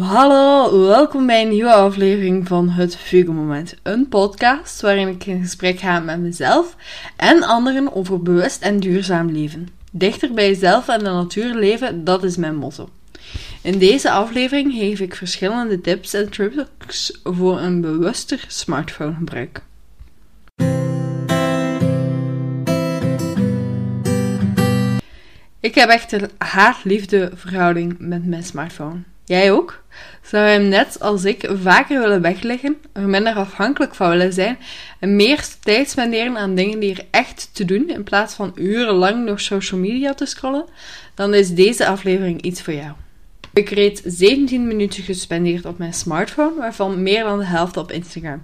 Hallo, 0.00 0.86
welkom 0.86 1.26
bij 1.26 1.42
een 1.42 1.48
nieuwe 1.48 1.72
aflevering 1.72 2.46
van 2.46 2.68
Het 2.68 2.96
Fugue 2.96 3.32
Moment. 3.32 3.74
Een 3.82 4.08
podcast 4.08 4.80
waarin 4.80 5.08
ik 5.08 5.26
in 5.26 5.42
gesprek 5.42 5.78
ga 5.78 6.00
met 6.00 6.20
mezelf 6.20 6.76
en 7.16 7.42
anderen 7.42 7.94
over 7.94 8.22
bewust 8.22 8.62
en 8.62 8.80
duurzaam 8.80 9.30
leven. 9.30 9.68
Dichter 9.92 10.32
bij 10.32 10.46
jezelf 10.48 10.88
en 10.88 10.98
de 10.98 11.04
natuur 11.04 11.54
leven, 11.54 12.04
dat 12.04 12.24
is 12.24 12.36
mijn 12.36 12.56
motto. 12.56 12.88
In 13.62 13.78
deze 13.78 14.10
aflevering 14.10 14.72
geef 14.72 15.00
ik 15.00 15.14
verschillende 15.14 15.80
tips 15.80 16.14
en 16.14 16.30
tricks 16.30 17.20
voor 17.24 17.60
een 17.60 17.80
bewuster 17.80 18.44
smartphonegebruik. 18.48 19.62
Ik 25.60 25.74
heb 25.74 25.88
echt 25.88 26.12
een 26.12 26.30
haat-liefde 26.38 27.30
verhouding 27.34 27.96
met 27.98 28.26
mijn 28.26 28.44
smartphone. 28.44 29.02
Jij 29.28 29.52
ook? 29.52 29.82
Zou 30.22 30.44
je 30.44 30.50
hem 30.50 30.68
net 30.68 31.00
als 31.00 31.24
ik 31.24 31.50
vaker 31.62 32.00
willen 32.00 32.20
wegleggen, 32.20 32.76
er 32.92 33.08
minder 33.08 33.34
afhankelijk 33.34 33.94
van 33.94 34.08
willen 34.10 34.32
zijn 34.32 34.58
en 34.98 35.16
meer 35.16 35.46
tijd 35.60 35.90
spenderen 35.90 36.36
aan 36.36 36.54
dingen 36.54 36.78
die 36.78 36.94
er 36.94 37.04
echt 37.10 37.50
te 37.52 37.64
doen 37.64 37.88
in 37.88 38.02
plaats 38.04 38.34
van 38.34 38.52
urenlang 38.54 39.26
door 39.26 39.40
social 39.40 39.80
media 39.80 40.14
te 40.14 40.26
scrollen? 40.26 40.64
Dan 41.14 41.34
is 41.34 41.54
deze 41.54 41.86
aflevering 41.86 42.42
iets 42.42 42.62
voor 42.62 42.74
jou. 42.74 42.92
Ik 43.52 43.68
reed 43.68 44.02
17 44.04 44.66
minuten 44.66 45.02
gespendeerd 45.02 45.64
op 45.64 45.78
mijn 45.78 45.94
smartphone, 45.94 46.56
waarvan 46.56 47.02
meer 47.02 47.24
dan 47.24 47.38
de 47.38 47.44
helft 47.44 47.76
op 47.76 47.92
Instagram. 47.92 48.42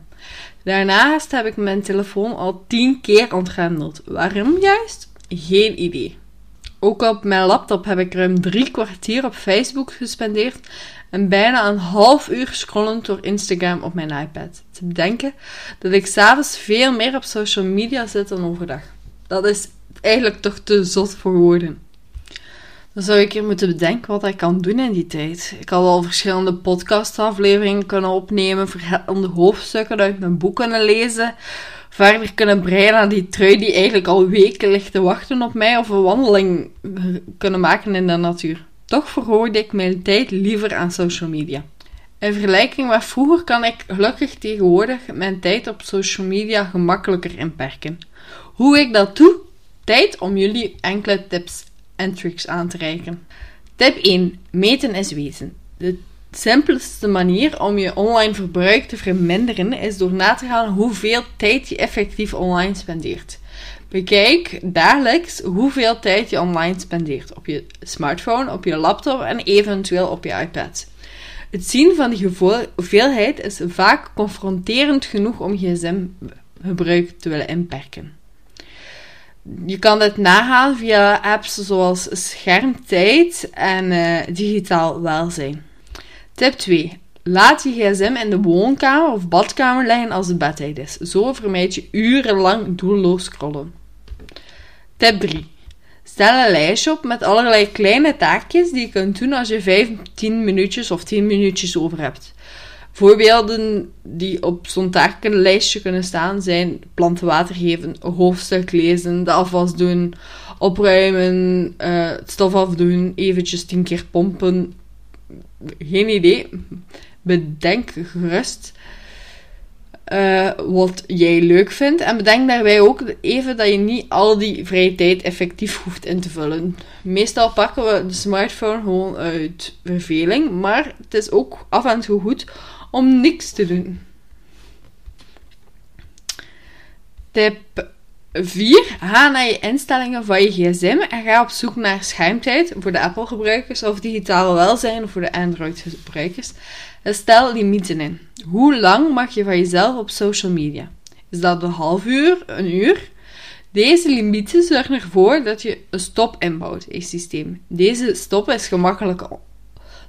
Daarnaast 0.65 1.31
heb 1.31 1.47
ik 1.47 1.57
mijn 1.57 1.83
telefoon 1.83 2.37
al 2.37 2.65
10 2.67 3.01
keer 3.01 3.35
ontgrendeld. 3.35 4.03
Waarom 4.05 4.61
juist? 4.61 5.13
Geen 5.29 5.83
idee. 5.83 6.19
Ook 6.85 7.03
op 7.03 7.25
mijn 7.25 7.47
laptop 7.47 7.85
heb 7.85 7.99
ik 7.99 8.15
ruim 8.15 8.41
drie 8.41 8.71
kwartier 8.71 9.25
op 9.25 9.35
Facebook 9.35 9.93
gespendeerd 9.93 10.69
en 11.11 11.29
bijna 11.29 11.69
een 11.69 11.79
half 11.79 12.29
uur 12.29 12.49
scrollend 12.53 13.07
door 13.07 13.19
Instagram 13.21 13.83
op 13.83 13.95
mijn 13.95 14.11
iPad. 14.11 14.63
Te 14.71 14.85
bedenken 14.85 15.33
dat 15.79 15.93
ik 15.93 16.07
s'avonds 16.07 16.59
veel 16.59 16.93
meer 16.93 17.17
op 17.17 17.23
social 17.23 17.65
media 17.65 18.07
zit 18.07 18.29
dan 18.29 18.45
overdag. 18.45 18.81
Dat 19.27 19.47
is 19.47 19.69
eigenlijk 20.01 20.41
toch 20.41 20.59
te 20.59 20.85
zot 20.85 21.15
voor 21.15 21.33
woorden. 21.33 21.79
Dan 22.93 23.03
zou 23.03 23.19
ik 23.19 23.33
hier 23.33 23.45
moeten 23.45 23.69
bedenken 23.69 24.11
wat 24.11 24.25
ik 24.25 24.37
kan 24.37 24.61
doen 24.61 24.79
in 24.79 24.93
die 24.93 25.07
tijd. 25.07 25.55
Ik 25.61 25.69
had 25.69 25.85
al 25.85 26.03
verschillende 26.03 26.55
podcastafleveringen 26.55 27.87
kunnen 27.87 28.11
opnemen, 28.11 28.69
verschillende 28.69 29.29
hoofdstukken 29.29 30.01
uit 30.01 30.19
mijn 30.19 30.39
boek 30.39 30.57
kunnen 30.57 30.85
lezen, 30.85 31.35
verder 31.95 32.35
kunnen 32.35 32.61
breien 32.61 32.95
aan 32.95 33.09
die 33.09 33.29
trui 33.29 33.59
die 33.59 33.73
eigenlijk 33.73 34.07
al 34.07 34.29
weken 34.29 34.71
ligt 34.71 34.93
te 34.93 35.01
wachten 35.01 35.43
op 35.43 35.55
mij, 35.55 35.77
of 35.77 35.89
een 35.89 36.03
wandeling 36.03 36.71
kunnen 37.39 37.61
maken 37.61 37.95
in 37.95 38.07
de 38.07 38.17
natuur. 38.17 38.65
Toch 38.85 39.09
verhoorde 39.09 39.59
ik 39.59 39.73
mijn 39.73 40.03
tijd 40.03 40.31
liever 40.31 40.75
aan 40.75 40.91
social 40.91 41.29
media. 41.29 41.65
In 42.19 42.33
vergelijking 42.33 42.89
met 42.89 43.05
vroeger 43.05 43.45
kan 43.45 43.65
ik 43.65 43.85
gelukkig 43.87 44.35
tegenwoordig 44.35 45.01
mijn 45.13 45.41
tijd 45.41 45.69
op 45.69 45.83
social 45.83 46.27
media 46.27 46.65
gemakkelijker 46.65 47.39
inperken. 47.39 47.99
Hoe 48.55 48.79
ik 48.79 48.93
dat 48.93 49.17
doe? 49.17 49.37
Tijd 49.85 50.19
om 50.19 50.37
jullie 50.37 50.75
enkele 50.81 51.27
tips 51.27 51.65
en 51.97 52.15
tricks 52.15 52.47
aan 52.47 52.69
te 52.69 52.77
reiken. 52.77 53.27
Tip 53.77 53.97
1. 53.97 54.39
Meten 54.51 54.95
is 54.95 55.13
weten. 55.13 55.53
De 55.77 55.99
simpelste 56.39 57.09
manier 57.09 57.61
om 57.61 57.79
je 57.79 57.97
online 57.97 58.35
verbruik 58.35 58.85
te 58.85 58.97
verminderen 58.97 59.73
is 59.73 59.97
door 59.97 60.13
na 60.13 60.35
te 60.35 60.47
gaan 60.47 60.69
hoeveel 60.69 61.23
tijd 61.37 61.69
je 61.69 61.77
effectief 61.77 62.35
online 62.35 62.75
spendeert. 62.75 63.39
Bekijk 63.89 64.59
dagelijks 64.63 65.41
hoeveel 65.41 65.99
tijd 65.99 66.31
je 66.31 66.41
online 66.41 66.81
spendeert 66.81 67.35
op 67.35 67.47
je 67.47 67.65
smartphone, 67.81 68.53
op 68.53 68.65
je 68.65 68.77
laptop 68.77 69.21
en 69.21 69.39
eventueel 69.39 70.07
op 70.07 70.25
je 70.25 70.41
iPad. 70.41 70.87
Het 71.51 71.67
zien 71.67 71.95
van 71.95 72.11
die 72.11 72.31
hoeveelheid 72.77 73.41
is 73.41 73.61
vaak 73.67 74.11
confronterend 74.15 75.05
genoeg 75.05 75.41
om 75.41 75.59
gsm-gebruik 75.59 77.19
te 77.19 77.29
willen 77.29 77.49
inperken. 77.49 78.13
Je 79.67 79.79
kan 79.79 79.99
dit 79.99 80.17
nagaan 80.17 80.77
via 80.77 81.17
apps 81.17 81.55
zoals 81.55 82.09
Schermtijd 82.11 83.49
en 83.53 83.85
uh, 83.85 84.19
Digitaal 84.29 85.01
Welzijn. 85.01 85.74
Tip 86.35 86.53
2. 86.53 86.99
Laat 87.23 87.63
je 87.63 87.71
gsm 87.71 88.17
in 88.23 88.31
de 88.31 88.41
woonkamer 88.41 89.13
of 89.13 89.29
badkamer 89.29 89.87
liggen 89.87 90.11
als 90.11 90.29
het 90.29 90.39
bedtijd 90.39 90.79
is. 90.79 90.97
Zo 90.97 91.33
vermijd 91.33 91.75
je 91.75 91.89
urenlang 91.91 92.79
doelloos 92.79 93.25
scrollen. 93.25 93.73
Tip 94.97 95.21
3. 95.21 95.47
Stel 96.05 96.45
een 96.45 96.51
lijstje 96.51 96.91
op 96.91 97.05
met 97.05 97.23
allerlei 97.23 97.73
kleine 97.73 98.17
taakjes 98.17 98.71
die 98.71 98.81
je 98.81 98.89
kunt 98.89 99.19
doen 99.19 99.33
als 99.33 99.49
je 99.49 99.61
15 99.61 100.45
minuutjes 100.45 100.91
of 100.91 101.05
10 101.05 101.27
minuutjes 101.27 101.79
over 101.79 102.01
hebt. 102.01 102.35
Voorbeelden 102.93 103.93
die 104.03 104.43
op 104.43 104.67
zo'n 104.67 104.91
takenlijstje 104.91 105.81
kunnen 105.81 106.05
staan 106.05 106.43
zijn 106.43 106.81
planten 106.95 107.27
water 107.27 107.55
geven, 107.55 107.97
hoofdstuk 108.01 108.73
lezen, 108.73 109.25
de 109.25 109.33
afwas 109.33 109.77
doen, 109.77 110.15
opruimen, 110.59 111.75
uh, 111.79 112.11
het 112.11 112.31
stof 112.31 112.55
afdoen, 112.55 113.13
eventjes 113.15 113.65
10 113.65 113.83
keer 113.83 114.05
pompen. 114.11 114.75
Geen 115.79 116.09
idee. 116.09 116.49
Bedenk 117.23 117.93
gerust 117.95 118.73
uh, 120.13 120.51
wat 120.67 121.05
jij 121.07 121.41
leuk 121.41 121.71
vindt. 121.71 122.01
En 122.01 122.17
bedenk 122.17 122.49
daarbij 122.49 122.81
ook 122.81 123.03
even 123.21 123.57
dat 123.57 123.69
je 123.69 123.77
niet 123.77 124.09
al 124.09 124.39
die 124.39 124.67
vrije 124.67 124.95
tijd 124.95 125.23
effectief 125.23 125.83
hoeft 125.83 126.07
in 126.07 126.21
te 126.21 126.31
vullen. 126.31 126.77
Meestal 127.03 127.51
pakken 127.53 127.85
we 127.85 128.07
de 128.07 128.13
smartphone 128.13 128.83
gewoon 128.83 129.17
uit 129.17 129.75
verveling, 129.85 130.51
maar 130.51 130.95
het 131.03 131.15
is 131.15 131.31
ook 131.31 131.67
af 131.69 131.85
en 131.85 132.01
toe 132.01 132.21
goed 132.21 132.47
om 132.91 133.21
niks 133.21 133.53
te 133.53 133.67
doen. 133.67 134.01
Tip 137.31 137.93
4. 138.43 138.97
Ga 139.01 139.29
naar 139.29 139.47
je 139.47 139.59
instellingen 139.59 140.25
van 140.25 140.43
je 140.43 140.51
gsm 140.51 140.99
en 141.09 141.23
ga 141.23 141.43
op 141.43 141.49
zoek 141.49 141.77
naar 141.77 142.05
schermtijd 142.05 142.73
voor 142.79 142.93
de 142.93 143.01
Apple-gebruikers 143.01 143.83
of 143.83 144.01
digitale 144.01 144.55
welzijn 144.55 145.09
voor 145.09 145.21
de 145.21 145.33
Android-gebruikers. 145.33 146.53
Stel 147.05 147.53
limieten 147.53 148.01
in. 148.01 148.21
Hoe 148.49 148.81
lang 148.81 149.15
mag 149.15 149.35
je 149.35 149.45
van 149.45 149.59
jezelf 149.59 149.99
op 149.99 150.11
social 150.11 150.53
media? 150.53 150.91
Is 151.29 151.41
dat 151.41 151.63
een 151.63 151.71
half 151.71 152.05
uur, 152.05 152.43
een 152.47 152.75
uur? 152.75 153.11
Deze 153.71 154.09
limieten 154.09 154.63
zorgen 154.63 154.95
ervoor 154.95 155.43
dat 155.43 155.63
je 155.63 155.79
een 155.91 156.01
stop 156.01 156.37
inbouwt 156.39 156.85
in 156.85 156.99
je 156.99 157.05
systeem. 157.05 157.63
Deze 157.67 158.15
stop 158.15 158.51
is 158.51 158.69
gemakkelijk 158.69 159.23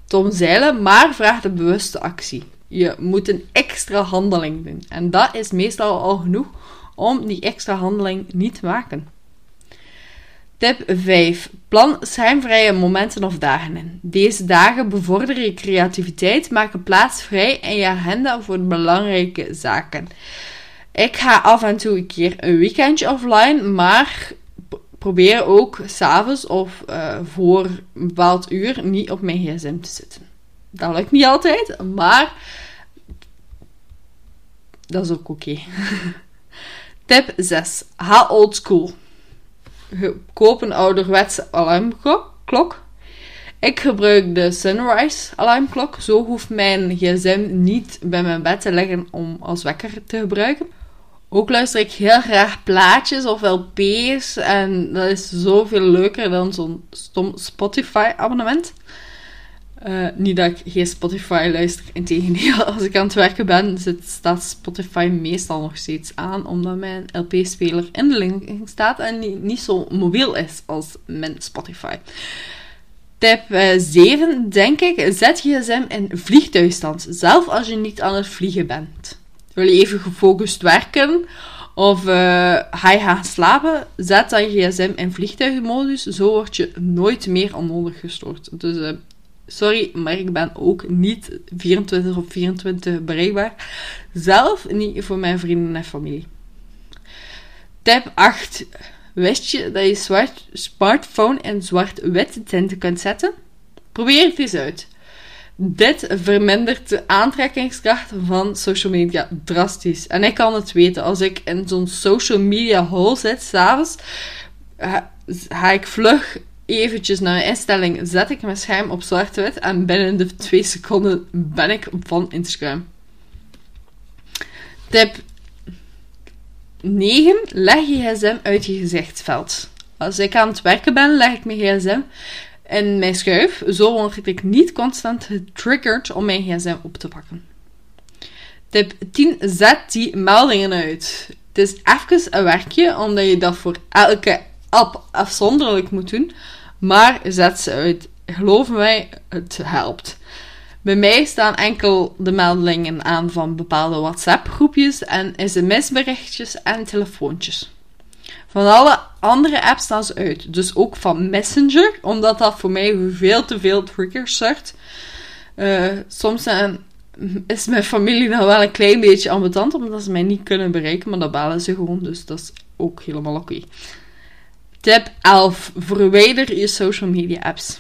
te 0.05 0.17
omzeilen, 0.17 0.81
maar 0.81 1.13
vraagt 1.13 1.45
een 1.45 1.55
bewuste 1.55 1.99
actie. 1.99 2.43
Je 2.67 2.95
moet 2.99 3.29
een 3.29 3.43
extra 3.51 4.01
handeling 4.01 4.65
doen. 4.65 4.83
En 4.89 5.09
dat 5.09 5.29
is 5.35 5.51
meestal 5.51 6.01
al 6.01 6.17
genoeg 6.17 6.47
om 6.95 7.27
die 7.27 7.41
extra 7.41 7.75
handeling 7.75 8.33
niet 8.33 8.59
te 8.59 8.65
maken. 8.65 9.07
Tip 10.57 10.83
5. 10.87 11.49
Plan 11.67 11.97
schermvrije 12.01 12.71
momenten 12.71 13.23
of 13.23 13.37
dagen 13.37 13.77
in. 13.77 13.99
Deze 14.01 14.45
dagen 14.45 14.89
bevorderen 14.89 15.43
je 15.43 15.53
creativiteit, 15.53 16.51
maken 16.51 16.83
plaats 16.83 17.21
vrij 17.21 17.57
in 17.57 17.75
je 17.75 17.87
agenda 17.87 18.41
voor 18.41 18.59
belangrijke 18.59 19.47
zaken. 19.53 20.07
Ik 20.91 21.15
ga 21.15 21.37
af 21.37 21.63
en 21.63 21.77
toe 21.77 21.97
een 21.97 22.07
keer 22.07 22.33
een 22.37 22.57
weekendje 22.57 23.11
offline, 23.11 23.61
maar 23.61 24.31
probeer 24.97 25.45
ook 25.45 25.79
s'avonds 25.85 26.47
of 26.47 26.83
uh, 26.89 27.19
voor 27.23 27.65
een 27.65 28.07
bepaald 28.07 28.51
uur 28.51 28.83
niet 28.83 29.11
op 29.11 29.21
mijn 29.21 29.37
gsm 29.37 29.79
te 29.79 29.89
zitten. 29.89 30.21
Dat 30.69 30.95
lukt 30.95 31.11
niet 31.11 31.25
altijd, 31.25 31.77
maar 31.95 32.33
dat 34.85 35.05
is 35.05 35.11
ook 35.11 35.29
oké. 35.29 35.57
Tip 37.05 37.33
6. 37.37 37.83
Ha 37.95 38.27
old 38.29 38.55
school 38.55 38.93
koop 40.33 40.61
een 40.61 40.73
ouderwetse 40.73 41.47
alarmklok. 41.51 42.83
Ik 43.59 43.79
gebruik 43.79 44.35
de 44.35 44.51
Sunrise 44.51 45.33
alarmklok. 45.35 45.95
Zo 45.99 46.25
hoeft 46.25 46.49
mijn 46.49 46.97
gsm 46.97 47.47
niet 47.51 47.99
bij 48.01 48.23
mijn 48.23 48.41
bed 48.41 48.61
te 48.61 48.71
liggen 48.71 49.07
om 49.11 49.37
als 49.39 49.63
wekker 49.63 50.03
te 50.05 50.17
gebruiken. 50.17 50.65
Ook 51.29 51.49
luister 51.49 51.79
ik 51.79 51.91
heel 51.91 52.21
graag 52.21 52.63
plaatjes 52.63 53.25
of 53.25 53.41
LP's. 53.41 54.37
En 54.37 54.93
dat 54.93 55.09
is 55.09 55.29
zoveel 55.29 55.81
leuker 55.81 56.29
dan 56.29 56.53
zo'n 56.53 56.83
stom 56.89 57.31
Spotify-abonnement. 57.37 58.73
Uh, 59.83 60.07
niet 60.15 60.35
dat 60.35 60.51
ik 60.51 60.61
geen 60.65 60.87
Spotify 60.87 61.49
luister, 61.51 61.85
integendeel. 61.93 62.63
Als 62.73 62.81
ik 62.81 62.95
aan 62.95 63.05
het 63.05 63.13
werken 63.13 63.45
ben, 63.45 63.77
zit, 63.77 64.07
staat 64.07 64.43
Spotify 64.43 65.09
meestal 65.21 65.61
nog 65.61 65.77
steeds 65.77 66.11
aan, 66.15 66.47
omdat 66.47 66.77
mijn 66.77 67.05
LP-speler 67.13 67.89
in 67.91 68.09
de 68.09 68.17
link 68.17 68.49
staat 68.65 68.99
en 68.99 69.19
niet, 69.19 69.43
niet, 69.43 69.59
zo 69.59 69.87
mobiel 69.91 70.35
is 70.35 70.61
als 70.65 70.87
mijn 71.05 71.35
Spotify. 71.37 71.95
Tip 73.17 73.41
7, 73.77 74.29
eh, 74.29 74.37
denk 74.49 74.81
ik, 74.81 75.13
zet 75.13 75.41
je 75.41 75.59
gsm 75.59 75.83
in 75.87 76.09
vliegtuigstand, 76.13 77.07
zelf 77.09 77.47
als 77.47 77.67
je 77.67 77.75
niet 77.75 78.01
aan 78.01 78.15
het 78.15 78.27
vliegen 78.27 78.67
bent. 78.67 79.19
Wil 79.53 79.65
je 79.65 79.71
even 79.71 79.99
gefocust 79.99 80.61
werken 80.61 81.25
of 81.73 82.05
uh, 82.05 82.59
ga 82.71 82.91
je 82.91 82.99
gaan 82.99 83.23
slapen, 83.23 83.87
zet 83.95 84.29
dan 84.29 84.51
je 84.51 84.67
gsm 84.67 84.91
in 84.95 85.11
vliegtuigmodus, 85.11 86.03
zo 86.03 86.29
word 86.29 86.55
je 86.55 86.71
nooit 86.79 87.27
meer 87.27 87.55
onnodig 87.55 87.99
gestoord. 87.99 88.49
Dus 88.51 88.95
Sorry, 89.47 89.91
maar 89.93 90.13
ik 90.13 90.33
ben 90.33 90.51
ook 90.55 90.89
niet 90.89 91.39
24 91.57 92.17
op 92.17 92.31
24 92.31 93.03
bereikbaar. 93.03 93.53
Zelf 94.13 94.69
niet 94.69 95.03
voor 95.03 95.17
mijn 95.17 95.39
vrienden 95.39 95.75
en 95.75 95.83
familie. 95.83 96.27
Tip 97.81 98.11
8. 98.15 98.65
Wist 99.13 99.51
je 99.51 99.71
dat 99.71 99.85
je 99.85 99.95
zwart 99.95 100.45
smartphone 100.53 101.41
in 101.41 101.61
zwart-wit 101.61 102.39
tinten 102.45 102.77
kunt 102.77 102.99
zetten? 102.99 103.33
Probeer 103.91 104.27
het 104.27 104.39
eens 104.39 104.53
uit. 104.53 104.87
Dit 105.55 106.07
vermindert 106.09 106.89
de 106.89 107.07
aantrekkingskracht 107.07 108.11
van 108.25 108.55
social 108.55 108.91
media 108.91 109.29
drastisch. 109.43 110.07
En 110.07 110.23
ik 110.23 110.33
kan 110.33 110.53
het 110.53 110.71
weten. 110.71 111.03
Als 111.03 111.21
ik 111.21 111.41
in 111.45 111.67
zo'n 111.67 111.87
social 111.87 112.39
media 112.39 112.85
hole 112.85 113.17
zit, 113.17 113.41
s'avonds, 113.41 113.95
ga 115.49 115.71
ik 115.71 115.87
vlug 115.87 116.37
eventjes 116.65 117.19
naar 117.19 117.33
mijn 117.33 117.47
instelling, 117.47 117.99
zet 118.03 118.29
ik 118.29 118.41
mijn 118.41 118.57
scherm 118.57 118.91
op 118.91 119.03
zwart-wit 119.03 119.59
en 119.59 119.85
binnen 119.85 120.17
de 120.17 120.35
twee 120.35 120.63
seconden 120.63 121.27
ben 121.31 121.69
ik 121.69 121.87
van 121.99 122.31
Instagram. 122.31 122.87
Tip 124.89 125.15
9. 126.81 127.39
Leg 127.47 127.87
je 127.87 128.13
gsm 128.13 128.37
uit 128.43 128.65
je 128.65 128.77
gezichtsveld. 128.77 129.69
Als 129.97 130.19
ik 130.19 130.35
aan 130.35 130.47
het 130.47 130.61
werken 130.61 130.93
ben, 130.93 131.17
leg 131.17 131.33
ik 131.33 131.45
mijn 131.45 131.59
gsm 131.59 131.99
in 132.69 132.99
mijn 132.99 133.15
schuif. 133.15 133.63
Zo 133.67 133.91
word 133.91 134.27
ik 134.27 134.43
niet 134.43 134.71
constant 134.71 135.23
getriggerd 135.23 136.11
om 136.11 136.25
mijn 136.25 136.43
gsm 136.43 136.75
op 136.81 136.97
te 136.97 137.07
pakken. 137.07 137.45
Tip 138.69 138.93
10. 139.11 139.37
Zet 139.39 139.91
die 139.91 140.15
meldingen 140.15 140.73
uit. 140.73 141.29
Het 141.53 141.57
is 141.57 141.75
even 141.83 142.37
een 142.37 142.43
werkje, 142.43 142.97
omdat 142.97 143.25
je 143.25 143.37
dat 143.37 143.57
voor 143.57 143.75
elke 143.89 144.41
afzonderlijk 145.11 145.91
moet 145.91 146.09
doen. 146.09 146.31
Maar 146.79 147.19
zet 147.23 147.59
ze 147.59 147.71
uit. 147.71 148.07
Geloof 148.25 148.69
mij, 148.69 149.09
het 149.29 149.59
helpt. 149.63 150.17
Bij 150.81 150.95
mij 150.95 151.25
staan 151.25 151.55
enkel 151.55 152.15
de 152.17 152.31
meldingen 152.31 153.05
aan 153.05 153.31
van 153.31 153.55
bepaalde 153.55 153.99
WhatsApp-groepjes 153.99 155.03
en 155.03 155.33
sms-berichtjes 155.37 156.61
en 156.63 156.83
telefoontjes. 156.83 157.71
Van 158.47 158.67
alle 158.67 158.99
andere 159.19 159.63
apps 159.63 159.83
staan 159.83 160.03
ze 160.03 160.15
uit. 160.15 160.53
Dus 160.53 160.75
ook 160.75 160.95
van 160.95 161.29
Messenger, 161.29 161.99
omdat 162.01 162.37
dat 162.37 162.59
voor 162.59 162.71
mij 162.71 163.09
veel 163.11 163.45
te 163.45 163.59
veel 163.59 163.83
triggers 163.83 164.37
zorgt. 164.37 164.73
Uh, 165.55 165.87
soms 166.07 166.47
is 167.47 167.65
mijn 167.65 167.83
familie 167.83 168.29
dan 168.29 168.45
wel 168.45 168.61
een 168.61 168.71
klein 168.71 168.99
beetje 168.99 169.29
ambetant, 169.29 169.73
omdat 169.73 170.03
ze 170.03 170.11
mij 170.11 170.23
niet 170.23 170.43
kunnen 170.43 170.71
bereiken, 170.71 171.09
maar 171.09 171.19
dat 171.19 171.31
bellen 171.31 171.61
ze 171.61 171.75
gewoon, 171.75 171.99
dus 172.03 172.25
dat 172.25 172.39
is 172.39 172.51
ook 172.75 173.01
helemaal 173.01 173.35
oké. 173.35 173.61
Tip 174.85 175.11
11. 175.21 175.71
Verwijder 175.77 176.57
je 176.57 176.67
social 176.67 177.09
media 177.09 177.39
apps. 177.41 177.79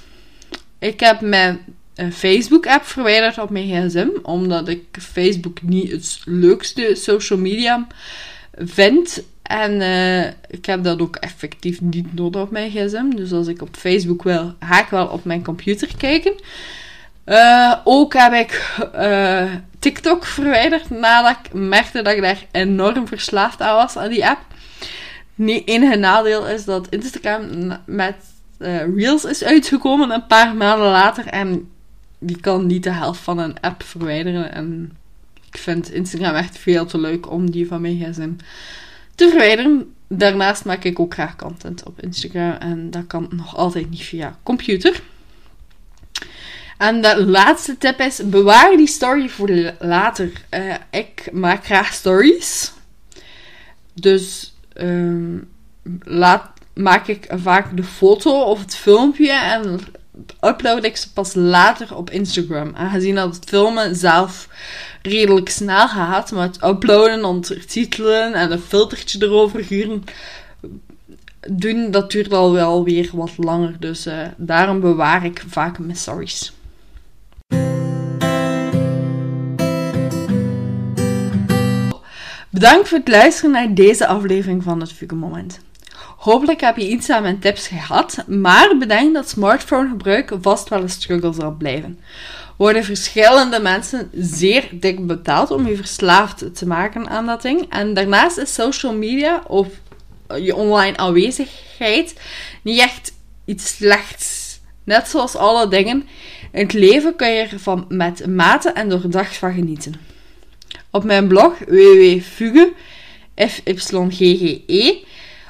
Ik 0.79 0.99
heb 0.99 1.21
mijn 1.21 1.59
uh, 1.95 2.11
Facebook-app 2.11 2.85
verwijderd 2.85 3.37
op 3.37 3.49
mijn 3.49 3.89
gsm, 3.89 4.07
omdat 4.21 4.67
ik 4.67 4.83
Facebook 4.91 5.61
niet 5.61 5.91
het 5.91 6.19
leukste 6.23 6.95
social 6.95 7.39
media 7.39 7.87
vind. 8.57 9.23
En 9.41 9.71
uh, 9.71 10.25
ik 10.47 10.65
heb 10.65 10.83
dat 10.83 10.99
ook 10.99 11.15
effectief 11.15 11.81
niet 11.81 12.13
nodig 12.13 12.41
op 12.41 12.51
mijn 12.51 12.71
gsm. 12.71 13.09
Dus 13.09 13.31
als 13.31 13.47
ik 13.47 13.61
op 13.61 13.75
Facebook 13.75 14.23
wil, 14.23 14.53
ga 14.59 14.81
ik 14.81 14.89
wel 14.89 15.07
op 15.07 15.23
mijn 15.23 15.43
computer 15.43 15.89
kijken. 15.97 16.33
Uh, 17.25 17.73
ook 17.83 18.13
heb 18.13 18.33
ik 18.33 18.79
TikTok 19.79 20.25
verwijderd 20.25 20.89
nadat 20.89 21.37
ik 21.43 21.53
merkte 21.53 22.01
dat 22.01 22.13
ik 22.13 22.21
daar 22.21 22.45
enorm 22.51 23.07
verslaafd 23.07 23.61
aan 23.61 23.75
was 23.75 23.97
aan 23.97 24.09
die 24.09 24.27
app. 24.27 24.53
Het 25.35 25.61
enige 25.65 25.95
nadeel 25.95 26.47
is 26.47 26.65
dat 26.65 26.87
Instagram 26.89 27.77
met 27.85 28.15
Reels 28.95 29.25
is 29.25 29.43
uitgekomen 29.43 30.11
een 30.11 30.27
paar 30.27 30.55
maanden 30.55 30.87
later. 30.87 31.27
En 31.27 31.69
die 32.19 32.39
kan 32.39 32.65
niet 32.65 32.83
de 32.83 32.91
helft 32.91 33.19
van 33.19 33.37
een 33.37 33.59
app 33.59 33.83
verwijderen. 33.83 34.51
En 34.51 34.97
ik 35.51 35.57
vind 35.57 35.91
Instagram 35.91 36.35
echt 36.35 36.57
veel 36.57 36.85
te 36.85 36.97
leuk 36.97 37.31
om 37.31 37.51
die 37.51 37.67
van 37.67 37.81
mijn 37.81 37.99
gsm 37.99 38.31
te 39.15 39.29
verwijderen. 39.29 39.93
Daarnaast 40.07 40.65
maak 40.65 40.83
ik 40.83 40.99
ook 40.99 41.13
graag 41.13 41.35
content 41.35 41.83
op 41.83 42.01
Instagram 42.01 42.51
en 42.51 42.91
dat 42.91 43.07
kan 43.07 43.27
nog 43.31 43.55
altijd 43.55 43.89
niet 43.89 44.03
via 44.03 44.39
computer. 44.43 45.01
En 46.77 47.01
de 47.01 47.25
laatste 47.25 47.77
tip 47.77 47.99
is: 47.99 48.29
bewaar 48.29 48.77
die 48.77 48.87
story 48.87 49.29
voor 49.29 49.73
later. 49.79 50.31
Uh, 50.51 50.75
ik 50.89 51.29
maak 51.31 51.65
graag 51.65 51.93
stories. 51.93 52.73
Dus 53.93 54.54
um, 54.81 55.49
laat, 56.03 56.51
maak 56.73 57.07
ik 57.07 57.27
vaak 57.29 57.77
de 57.77 57.83
foto 57.83 58.41
of 58.41 58.59
het 58.59 58.75
filmpje 58.75 59.31
en 59.31 59.79
upload 60.41 60.83
ik 60.83 60.97
ze 60.97 61.13
pas 61.13 61.33
later 61.33 61.95
op 61.95 62.09
Instagram. 62.09 62.75
Aangezien 62.75 63.15
dat 63.15 63.35
het 63.35 63.45
filmen 63.45 63.95
zelf 63.95 64.47
redelijk 65.01 65.49
snel 65.49 65.87
gaat, 65.87 66.31
maar 66.31 66.47
het 66.47 66.63
uploaden, 66.63 67.25
ondertitelen 67.25 68.33
en 68.33 68.51
een 68.51 68.59
filtertje 68.59 69.23
erover 69.23 69.63
huren, 69.63 70.03
doen, 71.49 71.91
dat 71.91 72.11
duurt 72.11 72.33
al 72.33 72.51
wel 72.51 72.83
weer 72.83 73.09
wat 73.13 73.31
langer. 73.37 73.75
Dus 73.79 74.07
uh, 74.07 74.27
daarom 74.37 74.79
bewaar 74.79 75.25
ik 75.25 75.43
vaak 75.47 75.79
mijn 75.79 75.97
stories. 75.97 76.53
Bedankt 82.55 82.87
voor 82.87 82.97
het 82.97 83.07
luisteren 83.07 83.51
naar 83.51 83.73
deze 83.73 84.07
aflevering 84.07 84.63
van 84.63 84.79
het 84.79 84.91
Fuge 84.91 85.15
Moment. 85.15 85.59
Hopelijk 86.17 86.61
heb 86.61 86.77
je 86.77 86.87
iets 86.87 87.09
aan 87.09 87.21
mijn 87.21 87.39
tips 87.39 87.67
gehad, 87.67 88.23
maar 88.27 88.77
bedenk 88.77 89.13
dat 89.13 89.29
smartphonegebruik 89.29 90.31
vast 90.41 90.69
wel 90.69 90.81
een 90.81 90.89
struggle 90.89 91.33
zal 91.33 91.51
blijven. 91.51 91.99
Worden 92.57 92.83
verschillende 92.83 93.59
mensen 93.59 94.09
zeer 94.13 94.67
dik 94.71 95.07
betaald 95.07 95.51
om 95.51 95.67
je 95.67 95.75
verslaafd 95.75 96.55
te 96.55 96.67
maken 96.67 97.09
aan 97.09 97.25
dat 97.25 97.41
ding. 97.41 97.65
En 97.69 97.93
daarnaast 97.93 98.37
is 98.37 98.53
social 98.53 98.93
media 98.93 99.43
of 99.47 99.67
je 100.41 100.55
online 100.55 100.97
aanwezigheid 100.97 102.19
niet 102.61 102.79
echt 102.79 103.13
iets 103.45 103.75
slechts. 103.75 104.59
Net 104.83 105.07
zoals 105.07 105.35
alle 105.35 105.67
dingen, 105.67 106.07
in 106.51 106.63
het 106.63 106.73
leven 106.73 107.15
kun 107.15 107.31
je 107.31 107.47
ervan 107.47 107.85
met 107.89 108.27
mate 108.27 108.69
en 108.69 108.89
doordacht 108.89 109.37
van 109.37 109.53
genieten. 109.53 110.14
Op 110.95 111.03
mijn 111.03 111.27
blog 111.27 111.57
www.fuge, 111.57 112.73
F-Y-G-G-E, 113.35 115.03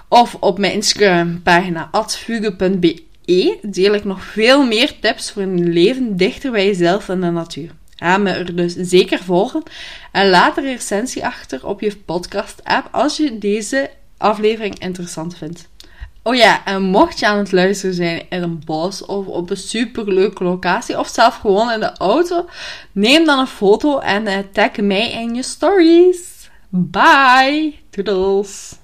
of 0.09 0.35
op 0.39 0.57
mijn 0.57 0.73
Instagram 0.73 1.41
pagina 1.41 1.89
atfuge.be 1.91 3.57
deel 3.61 3.93
ik 3.93 4.03
nog 4.03 4.23
veel 4.23 4.65
meer 4.65 4.99
tips 4.99 5.31
voor 5.31 5.41
een 5.41 5.73
leven 5.73 6.17
dichter 6.17 6.51
bij 6.51 6.65
jezelf 6.65 7.09
en 7.09 7.21
de 7.21 7.29
natuur. 7.29 7.71
Ga 7.95 8.17
me 8.17 8.29
er 8.29 8.55
dus 8.55 8.73
zeker 8.73 9.19
volgen 9.19 9.63
en 10.11 10.29
laat 10.29 10.57
een 10.57 10.63
recensie 10.63 11.25
achter 11.25 11.67
op 11.67 11.81
je 11.81 11.95
podcast-app 12.05 12.87
als 12.91 13.17
je 13.17 13.37
deze 13.37 13.89
aflevering 14.17 14.79
interessant 14.79 15.37
vindt. 15.37 15.67
Oh 16.27 16.35
ja, 16.35 16.65
en 16.65 16.81
mocht 16.81 17.19
je 17.19 17.27
aan 17.27 17.37
het 17.37 17.51
luisteren 17.51 17.95
zijn 17.95 18.29
in 18.29 18.43
een 18.43 18.61
bos 18.65 19.05
of 19.05 19.25
op 19.27 19.49
een 19.49 19.57
superleuke 19.57 20.43
locatie 20.43 20.99
of 20.99 21.07
zelf 21.07 21.35
gewoon 21.35 21.71
in 21.71 21.79
de 21.79 21.97
auto, 21.97 22.49
neem 22.91 23.25
dan 23.25 23.39
een 23.39 23.47
foto 23.47 23.99
en 23.99 24.51
tag 24.51 24.77
mij 24.77 25.11
in 25.11 25.35
je 25.35 25.43
stories. 25.43 26.49
Bye! 26.69 27.75
Toodles! 27.89 28.75